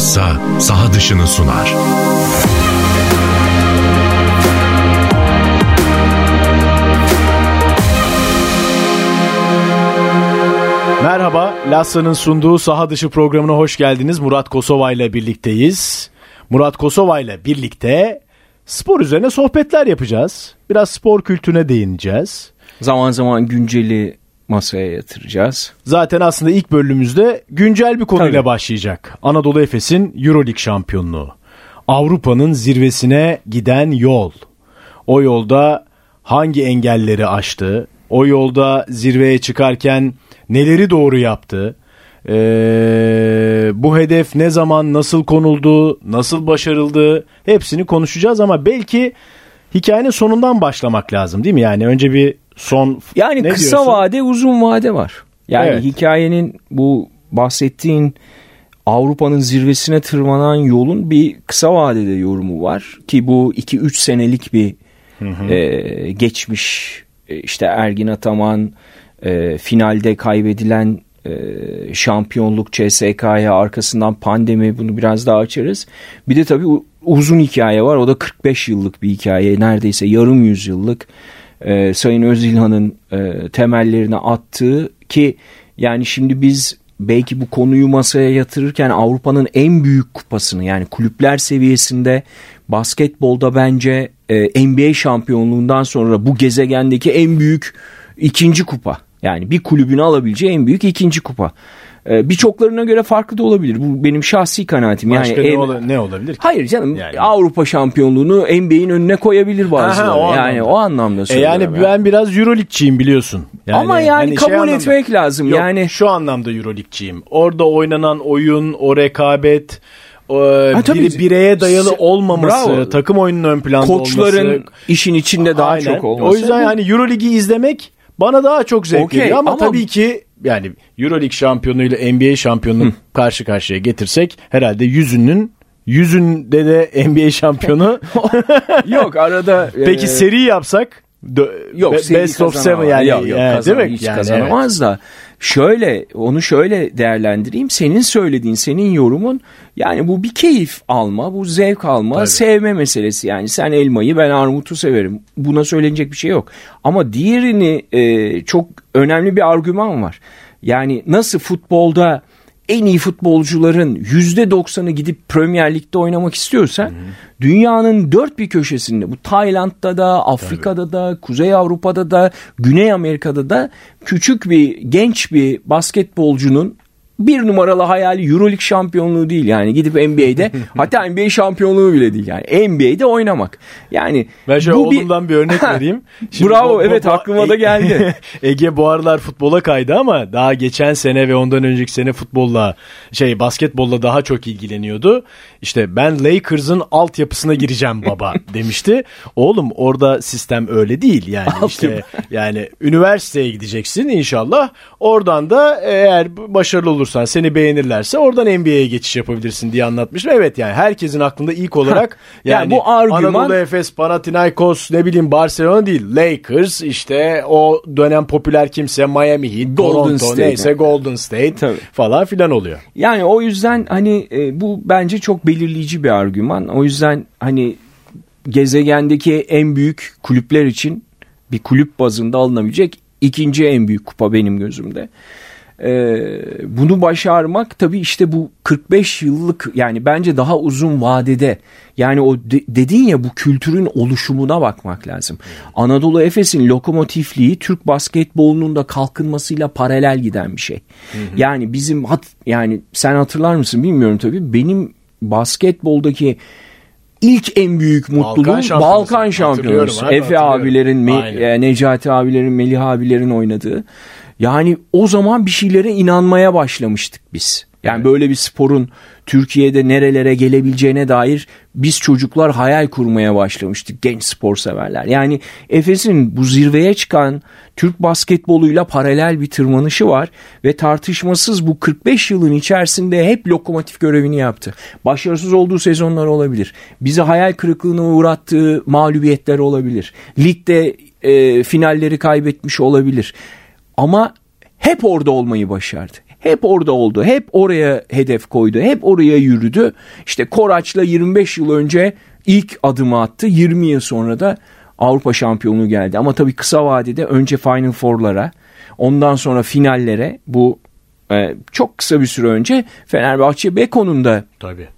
[0.00, 1.74] bilhassa saha dışını sunar.
[11.02, 14.18] Merhaba, Lassa'nın sunduğu saha dışı programına hoş geldiniz.
[14.18, 16.10] Murat Kosova ile birlikteyiz.
[16.50, 18.20] Murat Kosova ile birlikte
[18.66, 20.54] spor üzerine sohbetler yapacağız.
[20.70, 22.52] Biraz spor kültürüne değineceğiz.
[22.80, 24.19] Zaman zaman günceli
[24.50, 25.72] masaya yatıracağız.
[25.84, 28.44] Zaten aslında ilk bölümümüzde güncel bir konuyla Tabii.
[28.44, 29.18] başlayacak.
[29.22, 31.30] Anadolu Efes'in Euroleague şampiyonluğu.
[31.88, 34.30] Avrupa'nın zirvesine giden yol.
[35.06, 35.84] O yolda
[36.22, 37.86] hangi engelleri aştı?
[38.10, 40.14] O yolda zirveye çıkarken
[40.48, 41.76] neleri doğru yaptı?
[42.28, 49.12] Ee, bu hedef ne zaman nasıl konuldu, nasıl başarıldı hepsini konuşacağız ama belki
[49.74, 51.60] hikayenin sonundan başlamak lazım değil mi?
[51.60, 53.92] Yani önce bir son Yani ne kısa diyorsun?
[53.92, 55.24] vade uzun vade var.
[55.48, 55.84] Yani evet.
[55.84, 58.14] hikayenin bu bahsettiğin
[58.86, 64.74] Avrupa'nın zirvesine tırmanan yolun bir kısa vadede yorumu var ki bu 2-3 senelik bir
[65.18, 65.52] hı hı.
[65.52, 66.94] E, geçmiş
[67.28, 68.72] e, işte Ergin Ataman
[69.22, 71.30] e, finalde kaybedilen e,
[71.94, 75.86] şampiyonluk CSK'ya arkasından pandemi bunu biraz daha açarız.
[76.28, 76.66] Bir de tabii
[77.02, 81.06] uzun hikaye var o da 45 yıllık bir hikaye neredeyse yarım yüzyıllık
[81.60, 85.36] e, Sayın Özilhan'ın e, temellerini attığı ki
[85.78, 92.22] yani şimdi biz belki bu konuyu masaya yatırırken Avrupa'nın en büyük kupasını yani kulüpler seviyesinde
[92.68, 97.74] basketbolda bence e, NBA şampiyonluğundan sonra bu gezegendeki en büyük
[98.16, 98.98] ikinci kupa.
[99.22, 101.52] Yani bir kulübün alabileceği en büyük ikinci kupa.
[102.06, 103.76] Ee, birçoklarına göre farklı da olabilir.
[103.78, 105.10] Bu benim şahsi kanaatim.
[105.10, 106.38] Başka yani ne, ola, ne olabilir ki?
[106.42, 107.20] Hayır canım yani.
[107.20, 110.10] Avrupa şampiyonluğunu NBA'in önüne koyabilir bazıları.
[110.10, 111.60] Aha, o yani o anlamda söylüyorum.
[111.60, 113.46] E yani, yani ben biraz Euroleague'ciyim biliyorsun.
[113.66, 115.48] Yani, Ama yani, yani kabul şey etmek anlamda, lazım.
[115.48, 117.22] Yok, yani şu anlamda Euroleague'ciyim.
[117.30, 119.80] Orada oynanan oyun, o rekabet,
[120.28, 122.88] ha, tabii, biri, bireye dayalı olmaması, bravo.
[122.88, 124.64] takım oyunun ön planda Koçların olması.
[124.88, 125.94] işin içinde daha Aynen.
[125.94, 126.32] çok olması.
[126.32, 130.24] O yüzden yani Euroligi izlemek bana daha çok zevk okay, veriyor ama, ama tabii ki
[130.44, 135.52] yani Euroleague şampiyonu ile NBA şampiyonunu karşı karşıya getirsek herhalde yüzünün
[135.86, 138.00] yüzünde de NBA şampiyonu.
[138.86, 140.06] Yok arada peki e...
[140.06, 141.02] seri yapsak?
[141.74, 143.94] Yok be, best of seven yani, yok, yok, yani kazan, değil mi?
[143.94, 144.90] Hiç yani, kazanamaz evet.
[144.90, 144.98] da
[145.40, 147.70] şöyle onu şöyle değerlendireyim.
[147.70, 149.40] Senin söylediğin, senin yorumun
[149.76, 152.26] yani bu bir keyif alma, bu zevk alma, Tabii.
[152.26, 153.28] sevme meselesi.
[153.28, 155.22] Yani sen elmayı ben armutu severim.
[155.36, 156.48] Buna söylenecek bir şey yok.
[156.84, 160.20] Ama diğerini e, çok önemli bir argüman var.
[160.62, 162.22] Yani nasıl futbolda
[162.70, 166.94] en iyi futbolcuların %90'ı gidip Premier Lig'de oynamak istiyorsa hı
[167.40, 170.92] dünyanın dört bir köşesinde bu Tayland'da da, Afrika'da Tabii.
[170.92, 173.70] da, Kuzey Avrupa'da da, Güney Amerika'da da
[174.04, 176.76] küçük bir genç bir basketbolcunun
[177.20, 182.68] bir numaralı hayali Euroleague şampiyonluğu değil yani gidip NBA'de hatta NBA şampiyonluğu bile değil yani
[182.68, 183.58] NBA'de oynamak.
[183.90, 186.02] Yani ben şöyle bu oğlumdan bir, bir örnek vereyim.
[186.30, 188.14] Şimdi Bravo bu, evet bu, aklıma da geldi.
[188.42, 192.74] Ege bu aralar futbola kaydı ama daha geçen sene ve ondan önceki sene futbolla
[193.12, 195.24] şey basketbolla daha çok ilgileniyordu.
[195.62, 199.02] İşte ben Lakers'ın altyapısına gireceğim baba demişti.
[199.36, 204.68] Oğlum orada sistem öyle değil yani işte yani üniversiteye gideceksin inşallah.
[205.00, 210.26] Oradan da eğer başarılı olursan olursan seni beğenirlerse oradan NBA'ye geçiş yapabilirsin diye anlatmış.
[210.26, 215.32] Evet yani herkesin aklında ilk olarak yani, yani bu argüman Anadolu Efes, Panathinaikos ne bileyim
[215.32, 221.14] Barcelona değil Lakers işte o dönem popüler kimse Miami Heat, Golden Toronto State neyse Golden
[221.14, 221.78] State Tabii.
[221.92, 222.78] falan filan oluyor.
[222.94, 226.68] Yani o yüzden hani e, bu bence çok belirleyici bir argüman.
[226.68, 227.76] O yüzden hani
[228.48, 231.04] gezegendeki en büyük kulüpler için
[231.52, 235.08] bir kulüp bazında alınabilecek ikinci en büyük kupa benim gözümde.
[235.84, 241.58] Ee, bunu başarmak tabii işte bu 45 yıllık yani bence daha uzun vadede
[241.96, 245.38] yani o de, dedin ya bu kültürün oluşumuna bakmak lazım.
[245.74, 250.80] Anadolu Efes'in lokomotifliği Türk basketbolunun da kalkınmasıyla paralel giden bir şey.
[251.12, 251.22] Hı hı.
[251.36, 256.36] Yani bizim hat, yani sen hatırlar mısın bilmiyorum tabii benim basketboldaki
[257.20, 260.06] ilk en büyük mutluluğum Balkan, Balkan şampiyonası.
[260.06, 263.84] Efe abilerin, Me, Necati abilerin, Melih abilerin oynadığı.
[264.40, 267.70] Yani o zaman bir şeylere inanmaya başlamıştık biz.
[267.82, 268.04] Yani evet.
[268.04, 268.88] böyle bir sporun
[269.26, 275.04] Türkiye'de nerelere gelebileceğine dair biz çocuklar hayal kurmaya başlamıştık genç spor severler.
[275.04, 277.42] Yani Efes'in bu zirveye çıkan
[277.76, 280.30] Türk basketboluyla paralel bir tırmanışı var
[280.64, 284.74] ve tartışmasız bu 45 yılın içerisinde hep lokomotif görevini yaptı.
[285.04, 286.74] Başarısız olduğu sezonlar olabilir.
[287.00, 290.12] Bizi hayal kırıklığına uğrattığı mağlubiyetler olabilir.
[290.38, 293.34] Ligde e, finalleri kaybetmiş olabilir.
[294.00, 294.34] Ama
[294.78, 296.12] hep orada olmayı başardı.
[296.38, 297.24] hep orada oldu.
[297.24, 298.80] Hep oraya hedef koydu.
[298.80, 299.92] Hep oraya yürüdü.
[300.26, 302.12] İşte Koraç'la 25 yıl önce
[302.46, 303.46] ilk adımı attı.
[303.46, 304.56] 20 yıl sonra da
[304.98, 306.18] Avrupa şampiyonluğu geldi.
[306.18, 308.50] Ama tabii kısa vadede önce Final Four'lara
[308.98, 310.78] ondan sonra finallere bu
[311.30, 314.88] e, çok kısa bir süre önce Fenerbahçe Beko'nun da Tabii.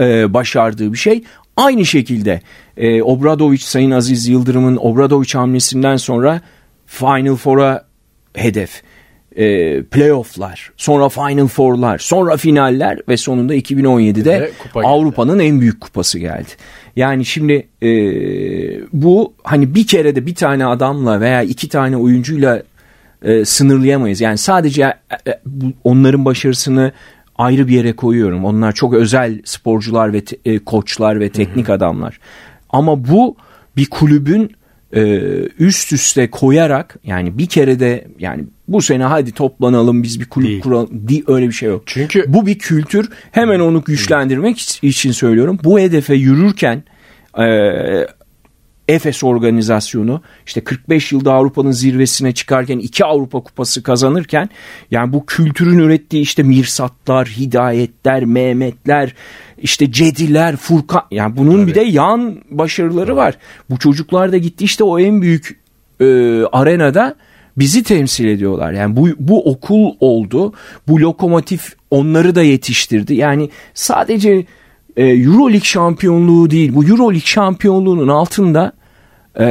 [0.00, 1.24] e, başardığı bir şey.
[1.56, 2.40] Aynı şekilde
[2.76, 6.40] e, Obradoviç, Sayın Aziz Yıldırım'ın Obradoviç hamlesinden sonra
[6.86, 7.91] Final Four'a
[8.34, 8.82] hedef.
[9.36, 14.92] E, playofflar, sonra Final Four'lar, sonra finaller ve sonunda 2017'de Ve kupa geldi.
[14.92, 16.48] Avrupa'nın en büyük kupası geldi.
[16.96, 17.90] Yani şimdi e,
[18.92, 22.62] bu hani bir kere de bir tane adamla veya iki tane oyuncuyla
[23.22, 24.20] e, sınırlayamayız.
[24.20, 25.40] Yani sadece e, e,
[25.84, 26.92] onların başarısını
[27.38, 28.44] ayrı bir yere koyuyorum.
[28.44, 32.18] Onlar çok özel sporcular ve te- e, koçlar ve teknik adamlar.
[32.70, 33.36] Ama bu
[33.76, 34.52] bir kulübün
[34.96, 35.20] e,
[35.58, 40.48] üst üste koyarak yani bir kere de yani bu sene hadi toplanalım biz bir kulüp
[40.48, 40.60] Değil.
[40.60, 41.08] kuralım.
[41.08, 41.82] Di, öyle bir şey yok.
[41.86, 43.08] Çünkü- bu bir kültür.
[43.30, 45.58] Hemen onu güçlendirmek için söylüyorum.
[45.64, 46.82] Bu hedefe yürürken
[47.38, 47.44] e,
[48.88, 54.48] Efes organizasyonu işte 45 yılda Avrupa'nın zirvesine çıkarken iki Avrupa kupası kazanırken
[54.90, 59.14] yani bu kültürün ürettiği işte Mirsatlar, Hidayetler, Mehmetler,
[59.58, 63.38] işte Cediler, Furkan yani bunun bir de yan başarıları var.
[63.70, 65.60] Bu çocuklar da gitti işte o en büyük
[66.00, 66.04] e,
[66.52, 67.16] arenada
[67.56, 68.72] bizi temsil ediyorlar.
[68.72, 70.52] Yani bu, bu okul oldu.
[70.88, 73.14] Bu lokomotif onları da yetiştirdi.
[73.14, 74.46] Yani sadece
[74.96, 76.74] e, Euroleague şampiyonluğu değil.
[76.74, 78.72] Bu Euroleague şampiyonluğunun altında
[79.40, 79.46] e,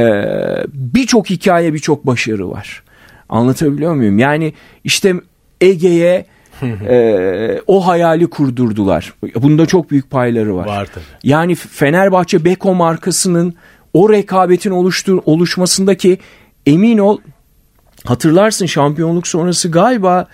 [0.72, 2.82] birçok hikaye, birçok başarı var.
[3.28, 4.18] Anlatabiliyor muyum?
[4.18, 4.52] Yani
[4.84, 5.14] işte
[5.60, 6.26] Ege'ye
[6.88, 9.14] e, o hayali kurdurdular.
[9.34, 10.66] Bunda çok büyük payları var.
[10.66, 11.04] Var tabii.
[11.24, 13.54] Yani Fenerbahçe Beko markasının
[13.94, 16.18] o rekabetin oluştur, oluşmasındaki
[16.66, 17.18] emin ol
[18.04, 20.26] hatırlarsın şampiyonluk sonrası galiba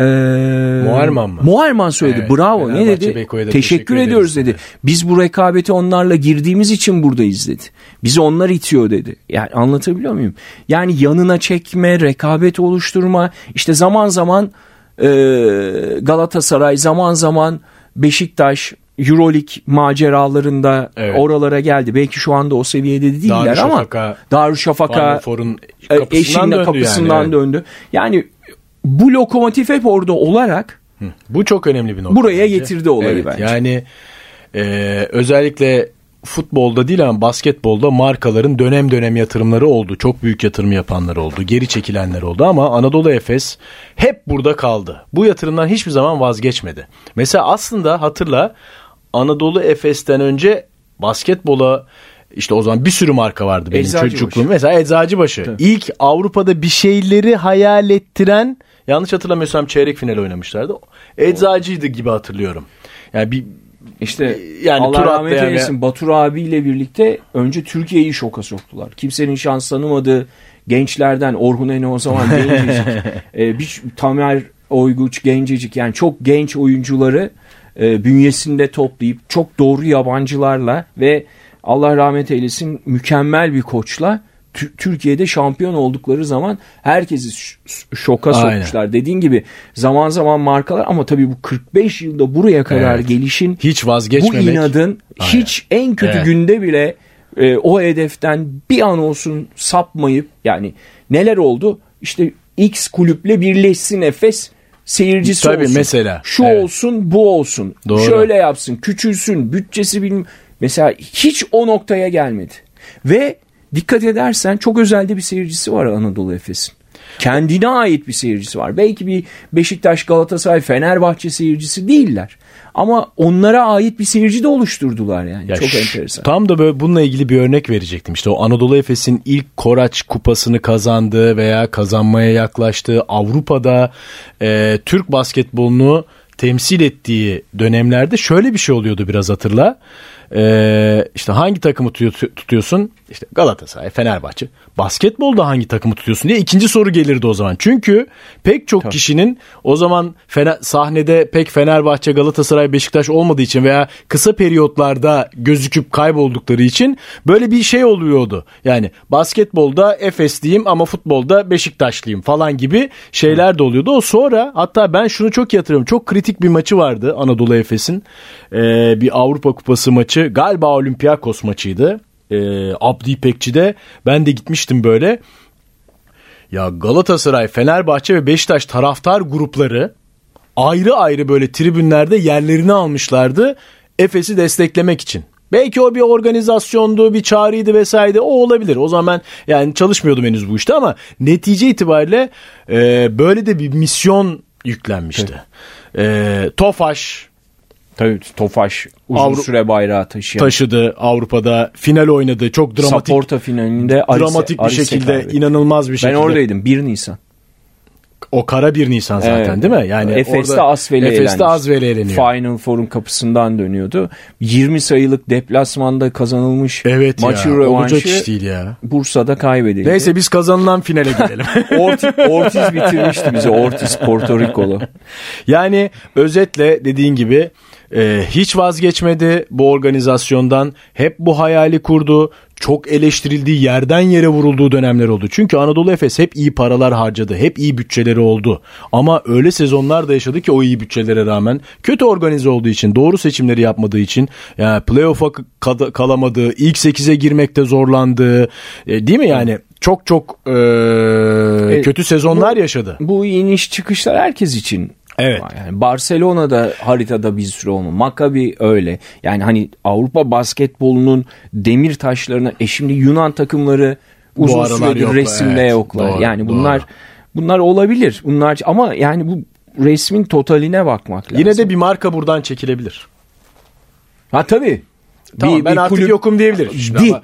[0.00, 1.40] e, Muharman mı?
[1.42, 2.18] Muharman söyledi.
[2.20, 2.74] Evet, Bravo.
[2.74, 3.06] Ne dedi?
[3.06, 4.46] Teşekkür, teşekkür ediyoruz dedi.
[4.46, 4.56] dedi.
[4.84, 7.62] Biz bu rekabeti onlarla girdiğimiz için buradayız dedi.
[8.04, 9.16] Bizi onlar itiyor dedi.
[9.28, 10.34] Yani anlatabiliyor muyum?
[10.68, 13.30] Yani yanına çekme, rekabet oluşturma.
[13.54, 14.50] işte zaman zaman
[14.98, 15.08] e,
[16.02, 17.60] Galatasaray, zaman zaman
[17.96, 21.14] Beşiktaş, Euroleague maceralarında Evet.
[21.18, 21.94] oralara geldi.
[21.94, 25.20] Belki şu anda o seviyede değiller ama Darüşşafaka, Darüşşafaka
[25.90, 27.64] e, kapısından döndü kapısından yani, döndü.
[27.92, 28.26] Yani
[28.84, 30.80] bu lokomotif hep orada olarak
[31.28, 32.16] Bu çok önemli bir nokta.
[32.16, 32.58] Buraya bence.
[32.58, 33.44] getirdi olayı Evet, bence.
[33.44, 33.84] Yani
[34.54, 34.62] e,
[35.12, 35.88] özellikle
[36.24, 39.96] futbolda değil ama basketbolda markaların dönem dönem yatırımları oldu.
[39.96, 41.42] Çok büyük yatırım yapanlar oldu.
[41.42, 43.58] Geri çekilenler oldu ama Anadolu Efes
[43.96, 45.06] hep burada kaldı.
[45.12, 46.86] Bu yatırımdan hiçbir zaman vazgeçmedi.
[47.16, 48.54] Mesela aslında hatırla
[49.12, 50.66] Anadolu Efes'ten önce
[50.98, 51.86] basketbola
[52.34, 54.16] işte o zaman bir sürü marka vardı benim Eczacıbaşı.
[54.16, 54.44] çocukluğum.
[54.48, 55.54] Mesela Eczacıbaşı.
[55.58, 58.56] İlk Avrupa'da bir şeyleri hayal ettiren
[58.90, 60.74] yanlış hatırlamıyorsam çeyrek final oynamışlardı.
[61.18, 62.64] Eczacıydı gibi hatırlıyorum.
[63.12, 63.44] Yani bir
[64.00, 68.90] İşte Yani Allah rahmet eylesin Batur abiyle birlikte önce Türkiye'yi şoka soktular.
[68.90, 70.28] Kimsenin şans tanımadığı
[70.68, 72.86] gençlerden Orhun Ene o zaman gencecik.
[73.38, 77.30] e, bir, Tamer Oyguç gencecik yani çok genç oyuncuları
[77.80, 81.24] e, bünyesinde toplayıp çok doğru yabancılarla ve
[81.64, 84.22] Allah rahmet eylesin mükemmel bir koçla
[84.54, 87.28] Türkiye'de şampiyon oldukları zaman herkesi
[87.94, 88.50] şoka Aynen.
[88.50, 88.92] sokmuşlar.
[88.92, 89.44] Dediğin gibi
[89.74, 93.08] zaman zaman markalar ama tabii bu 45 yılda buraya kadar Evet.
[93.08, 94.54] gelişin hiç bu vazgeçmemek.
[94.54, 95.32] inadın Aynen.
[95.32, 96.24] hiç en kötü Evet.
[96.24, 96.94] günde bile
[97.36, 100.74] e, o hedeften bir an olsun sapmayıp yani
[101.10, 101.78] neler oldu?
[102.02, 104.50] İşte X kulüple birleşsin Efes
[104.84, 105.74] seyircisi Tabii, olsun.
[105.76, 106.20] mesela.
[106.24, 106.64] Şu Evet.
[106.64, 107.74] olsun bu olsun.
[107.88, 108.00] Doğru.
[108.04, 110.24] Şöyle yapsın küçülsün bütçesi bilmem.
[110.60, 112.52] Mesela hiç o noktaya gelmedi.
[113.04, 113.36] Ve
[113.74, 116.74] dikkat edersen çok özelde bir seyircisi var Anadolu Efes'in.
[117.18, 118.76] Kendine ait bir seyircisi var.
[118.76, 122.36] Belki bir Beşiktaş, Galatasaray, Fenerbahçe seyircisi değiller.
[122.74, 125.50] Ama onlara ait bir seyirci de oluşturdular yani.
[125.50, 126.22] Ya çok enteresan.
[126.22, 128.14] Tam da böyle bununla ilgili bir örnek verecektim.
[128.14, 133.92] İşte o Anadolu Efes'in ilk Koraç kupasını kazandığı veya kazanmaya yaklaştığı Avrupa'da
[134.42, 136.04] e, Türk basketbolunu
[136.38, 139.78] temsil ettiği dönemlerde şöyle bir şey oluyordu biraz hatırla.
[140.34, 142.90] E, işte hangi takımı tutuyor- tutuyorsun?
[143.10, 144.48] İşte Galatasaray, Fenerbahçe.
[144.78, 147.56] Basketbolda hangi takımı tutuyorsun diye ikinci soru gelirdi o zaman.
[147.58, 148.06] Çünkü
[148.42, 154.32] pek çok kişinin o zaman Fener, sahnede pek Fenerbahçe, Galatasaray, Beşiktaş olmadığı için veya kısa
[154.36, 158.44] periyotlarda gözüküp kayboldukları için böyle bir şey oluyordu.
[158.64, 163.90] Yani basketbolda Efesliyim ama futbolda Beşiktaşlıyım falan gibi şeyler de oluyordu.
[163.90, 165.84] O sonra hatta ben şunu çok iyi hatırlıyorum.
[165.84, 168.02] Çok kritik bir maçı vardı Anadolu Efes'in.
[168.52, 170.19] Ee, bir Avrupa Kupası maçı.
[170.26, 172.00] Galiba Olympiakos maçıydı.
[172.30, 173.74] Ee, Abdi İpekçi'de.
[174.06, 175.18] Ben de gitmiştim böyle.
[176.52, 179.94] Ya Galatasaray, Fenerbahçe ve Beşiktaş taraftar grupları
[180.56, 183.56] ayrı ayrı böyle tribünlerde yerlerini almışlardı
[183.98, 185.24] Efes'i desteklemek için.
[185.52, 188.76] Belki o bir organizasyondu, bir çağrıydı vesaire o olabilir.
[188.76, 192.30] O zaman yani çalışmıyordum henüz bu işte ama netice itibariyle
[192.68, 195.42] e, böyle de bir misyon yüklenmişti.
[195.98, 197.29] E, Tofaş
[198.00, 200.44] Tabii Tofaş uzun Avru- süre bayrağı taşıyan.
[200.46, 202.52] taşıdı Avrupa'da final oynadı.
[202.52, 205.36] Çok dramatik Saporta finalinde Arise- dramatik bir Arise şekilde kaybetti.
[205.36, 206.16] inanılmaz bir Ben şekilde.
[206.18, 207.18] oradaydım 1 Nisan.
[208.32, 209.62] O kara bir Nisan zaten Evet.
[209.62, 209.88] değil mi?
[209.88, 211.44] Yani Efes'te Asvel'e Efes'te.
[211.44, 212.32] Asvel'e eğleniyor.
[212.32, 214.10] Final Four'un kapısından dönüyordu.
[214.40, 218.76] 20 sayılık deplasmanda kazanılmış Evet maçın ya olacak iş değil ya.
[218.82, 219.88] Bursa'da kaybedildi.
[219.88, 221.44] Neyse biz kazanılan finale gidelim.
[221.78, 223.50] Ortiz, Ortiz bitirmişti bizi.
[223.50, 224.80] Ortiz Porto Rikolu.
[225.46, 227.50] yani özetle dediğin gibi
[227.94, 230.72] e, hiç vazgeçmedi bu organizasyondan.
[230.94, 232.30] Hep bu hayali kurdu.
[232.56, 235.26] Çok eleştirildiği yerden yere vurulduğu dönemler oldu.
[235.30, 237.36] Çünkü Anadolu Efes hep iyi paralar harcadı.
[237.36, 238.62] Hep iyi bütçeleri oldu.
[238.92, 243.18] Ama öyle sezonlar da yaşadı ki o iyi bütçelere rağmen kötü organize olduğu için, doğru
[243.18, 244.28] seçimleri yapmadığı için
[244.58, 245.26] yani playoff'a
[245.60, 248.48] ka- kalamadığı, ilk 8'e girmekte zorlandığı,
[248.86, 249.58] e, değil mi yani?
[249.80, 252.96] Çok çok e, kötü sezonlar yaşadı.
[253.00, 255.42] Bu iniş çıkışlar herkes için Evet.
[255.42, 255.52] var.
[255.58, 257.90] Yani Barcelona'da haritada bir sürü olma.
[257.90, 258.98] Maccabi öyle.
[259.22, 261.24] Yani hani Avrupa basketbolunun
[261.54, 263.96] demir taşlarına e şimdi Yunan takımları
[264.36, 265.14] uzun aralar süredir yok.
[265.14, 266.12] resimde Evet, yoklar.
[266.12, 266.86] doğru, yani bunlar doğru.
[267.34, 268.20] bunlar olabilir.
[268.24, 269.38] Bunlar ama yani bu
[269.84, 271.38] resmin totaline bakmak lazım.
[271.38, 273.06] Yine de bir marka buradan çekilebilir.
[274.30, 274.82] Ha tabii.
[275.40, 276.72] Tamam Bir- ben bir artık kulüp- yokum diyebilirim.
[276.72, 277.10] Şimdi Di.
[277.10, 277.22] ama-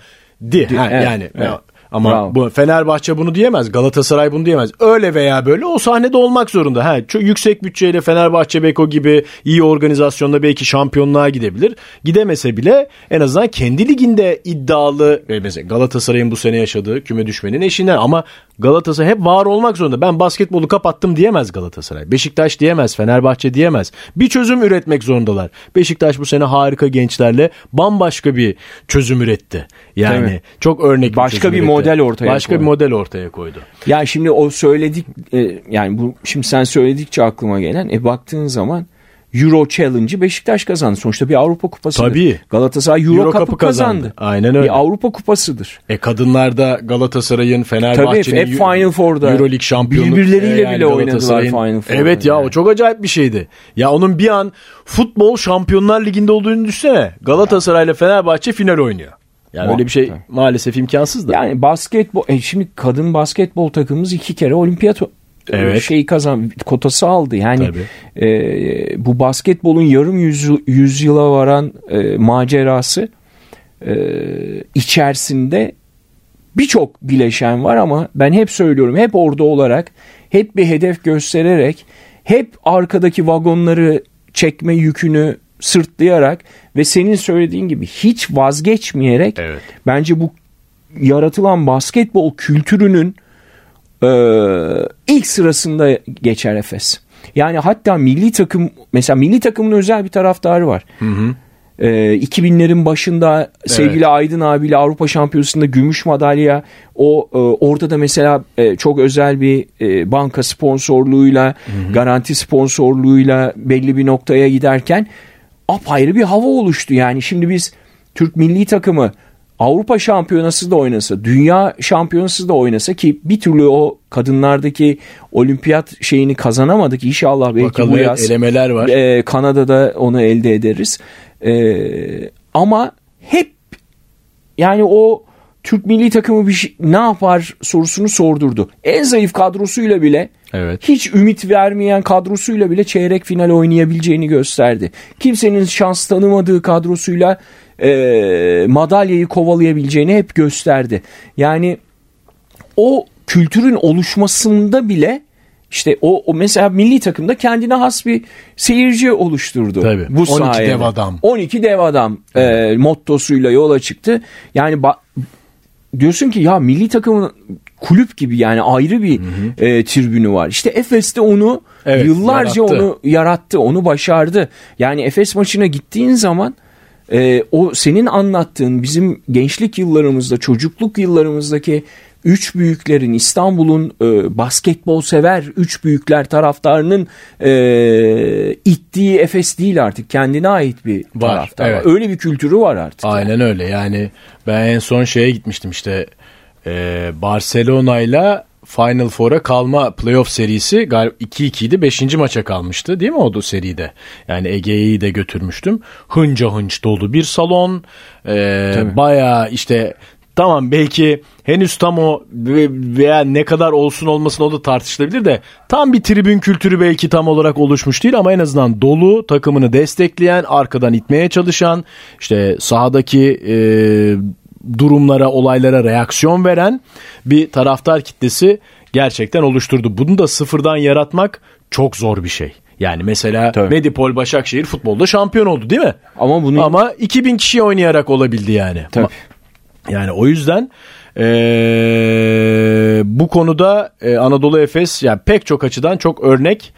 [0.52, 0.76] Di.
[0.76, 1.50] ha, evet, yani evet.
[1.96, 2.34] Ama Bravo.
[2.34, 3.72] bu Fenerbahçe bunu diyemez.
[3.72, 4.70] Galatasaray bunu diyemez.
[4.80, 6.84] Öyle veya böyle o sahnede olmak zorunda.
[6.84, 11.76] Ha, çok yüksek bütçeyle Fenerbahçe Beko gibi iyi organizasyonda belki şampiyonluğa gidebilir.
[12.04, 17.60] Gidemese bile en azından kendi liginde iddialı ve mesela Galatasaray'ın bu sene yaşadığı küme düşmenin
[17.60, 18.24] eşinden ama
[18.58, 20.00] Galatasaray hep var olmak zorunda.
[20.00, 22.10] Ben basketbolu kapattım diyemez Galatasaray.
[22.10, 23.92] Beşiktaş diyemez, Fenerbahçe diyemez.
[24.16, 25.50] Bir çözüm üretmek zorundalar.
[25.76, 28.54] Beşiktaş bu sene harika gençlerle bambaşka bir
[28.88, 29.66] çözüm üretti.
[29.96, 31.66] Yani çok örnek bir Başka bir üretti.
[31.86, 32.60] Model ortaya Başka koydu.
[32.60, 33.58] bir model ortaya koydu.
[33.86, 38.86] Ya şimdi o söyledik e, yani bu şimdi sen söyledikçe aklıma gelen e baktığın zaman
[39.34, 40.96] Euro Challenge'ı Beşiktaş kazandı.
[40.96, 42.08] Sonuçta bir Avrupa kupasıdır.
[42.08, 42.40] Tabii.
[42.50, 44.00] Galatasaray Euro, Euro Cup'ı kazandı.
[44.00, 44.14] kazandı.
[44.16, 44.64] Aynen öyle.
[44.64, 45.80] Bir Avrupa kupasıdır.
[45.88, 49.30] E kadınlarda Galatasaray'ın, Fenerbahçe'nin hep Final Four'da.
[49.30, 50.06] Euroleague şampiyonu.
[50.12, 52.46] Birbirleriyle e, bile oynadılar Final Four'da Evet ya yani.
[52.46, 53.48] o çok acayip bir şeydi.
[53.76, 54.52] Ya onun bir an
[54.84, 57.12] futbol Şampiyonlar Ligi'nde olduğunu düşünsene.
[57.22, 59.12] Galatasaray'la Fenerbahçe final oynuyor.
[59.56, 61.32] Yani öyle bir şey maalesef imkansız da.
[61.32, 65.10] Yani basketbol e şimdi kadın basketbol takımımız iki kere olimpiyat o-
[65.52, 65.82] Evet.
[65.82, 67.36] şeyi kazan kotası aldı.
[67.36, 68.26] Yani Tabii.
[68.26, 73.08] e, bu basketbolun yarım yüzyıl, yüzyıla varan e, macerası
[73.86, 73.94] e,
[74.74, 75.72] içerisinde
[76.56, 79.90] birçok bileşen var ama ben hep söylüyorum hep orada olarak
[80.30, 81.86] hep bir hedef göstererek
[82.24, 86.40] hep arkadaki vagonları çekme yükünü sırtlayarak
[86.76, 89.60] ve senin söylediğin gibi hiç vazgeçmeyerek Evet.
[89.86, 90.32] bence bu
[91.00, 93.16] yaratılan basketbol kültürünün
[94.02, 94.08] e,
[95.06, 97.00] ilk sırasında geçer Efes.
[97.34, 100.84] Yani hatta milli takım mesela milli takımın özel bir taraftarı var.
[101.78, 106.62] E, 2000'lerin başında sevgili Aydın abiyle Avrupa Şampiyonası'nda gümüş madalya
[106.94, 111.54] o e, orada da mesela e, çok özel bir e, banka sponsorluğuyla
[111.92, 115.06] garanti sponsorluğuyla belli bir noktaya giderken
[115.68, 116.94] apayrı bir hava oluştu.
[116.94, 117.72] Yani şimdi biz
[118.14, 119.12] Türk milli takımı
[119.58, 124.98] Avrupa şampiyonası da oynasa, dünya şampiyonası da oynasa ki bir türlü o kadınlardaki
[125.32, 127.04] olimpiyat şeyini kazanamadık.
[127.04, 128.88] İnşallah belki Bakalım bu yaz elemeler var.
[128.88, 130.98] e, Kanada'da onu elde ederiz.
[131.40, 133.52] E, ama hep
[134.58, 135.24] yani o
[135.62, 138.70] Türk milli takımı bir şey, ne yapar sorusunu sordurdu.
[138.84, 140.88] En zayıf kadrosuyla bile Evet.
[140.88, 144.92] hiç ümit vermeyen kadrosuyla bile çeyrek final oynayabileceğini gösterdi.
[145.20, 147.38] Kimsenin şans tanımadığı kadrosuyla
[147.82, 151.02] e, madalyayı kovalayabileceğini hep gösterdi.
[151.36, 151.78] Yani
[152.76, 155.22] o kültürün oluşmasında bile
[155.70, 158.24] işte o, o mesela milli takımda kendine has bir
[158.56, 159.82] seyirci oluşturdu.
[159.82, 160.06] Tabii.
[160.08, 160.70] Bu 12 sayede.
[160.72, 161.18] dev adam.
[161.22, 164.22] 12 dev adam e, mottosuyla yola çıktı.
[164.54, 164.96] Yani ba-
[165.98, 167.32] diyorsun ki ya milli takımın
[167.80, 169.20] kulüp gibi yani ayrı bir
[169.58, 170.48] e, tribünü var.
[170.48, 172.84] İşte Efes'te onu Evet, yıllarca yarattı.
[172.84, 174.48] onu yarattı, onu başardı.
[174.78, 176.54] Yani Efes maçına gittiğin zaman
[177.12, 181.84] e, o senin anlattığın bizim gençlik yıllarımızda, çocukluk yıllarımızdaki
[182.24, 187.06] üç büyüklerin İstanbul'un e, basketbol sever üç büyükler taraftarının
[187.40, 187.50] e,
[188.64, 190.10] ittiği Efes değil artık.
[190.10, 191.86] Kendine ait bir Var, taraftar evet.
[191.86, 193.00] Öyle bir kültürü var artık.
[193.04, 194.10] Aynen öyle yani
[194.46, 196.06] ben en son şeye gitmiştim işte
[196.66, 201.82] e, Barcelona'yla Final Four'a kalma playoff serisi 2-2 idi.
[201.82, 202.14] 5.
[202.14, 203.92] maça kalmıştı değil mi o da seride?
[204.28, 205.80] Yani Ege'yi de götürmüştüm.
[206.08, 207.84] Hınca hınç dolu bir salon.
[208.28, 209.94] Ee, Baya işte
[210.36, 212.22] tamam belki henüz tam o
[212.98, 217.28] veya ne kadar olsun olmasın o da tartışılabilir de tam bir tribün kültürü belki tam
[217.28, 221.84] olarak oluşmuş değil ama en azından dolu takımını destekleyen arkadan itmeye çalışan
[222.20, 223.56] işte sahadaki e,
[224.78, 226.80] durumlara olaylara reaksiyon veren
[227.26, 228.60] bir taraftar kitlesi
[228.92, 229.98] gerçekten oluşturdu.
[229.98, 232.52] Bunu da sıfırdan yaratmak çok zor bir şey.
[232.80, 233.74] Yani mesela Tabii.
[233.74, 235.94] Medipol Başakşehir futbolda şampiyon oldu değil mi?
[236.18, 238.82] Ama bunu ama 2000 kişi oynayarak olabildi yani.
[238.92, 239.08] Tabii.
[239.88, 240.70] Yani o yüzden
[241.18, 246.72] ee, bu konuda e, Anadolu Efes yani pek çok açıdan çok örnek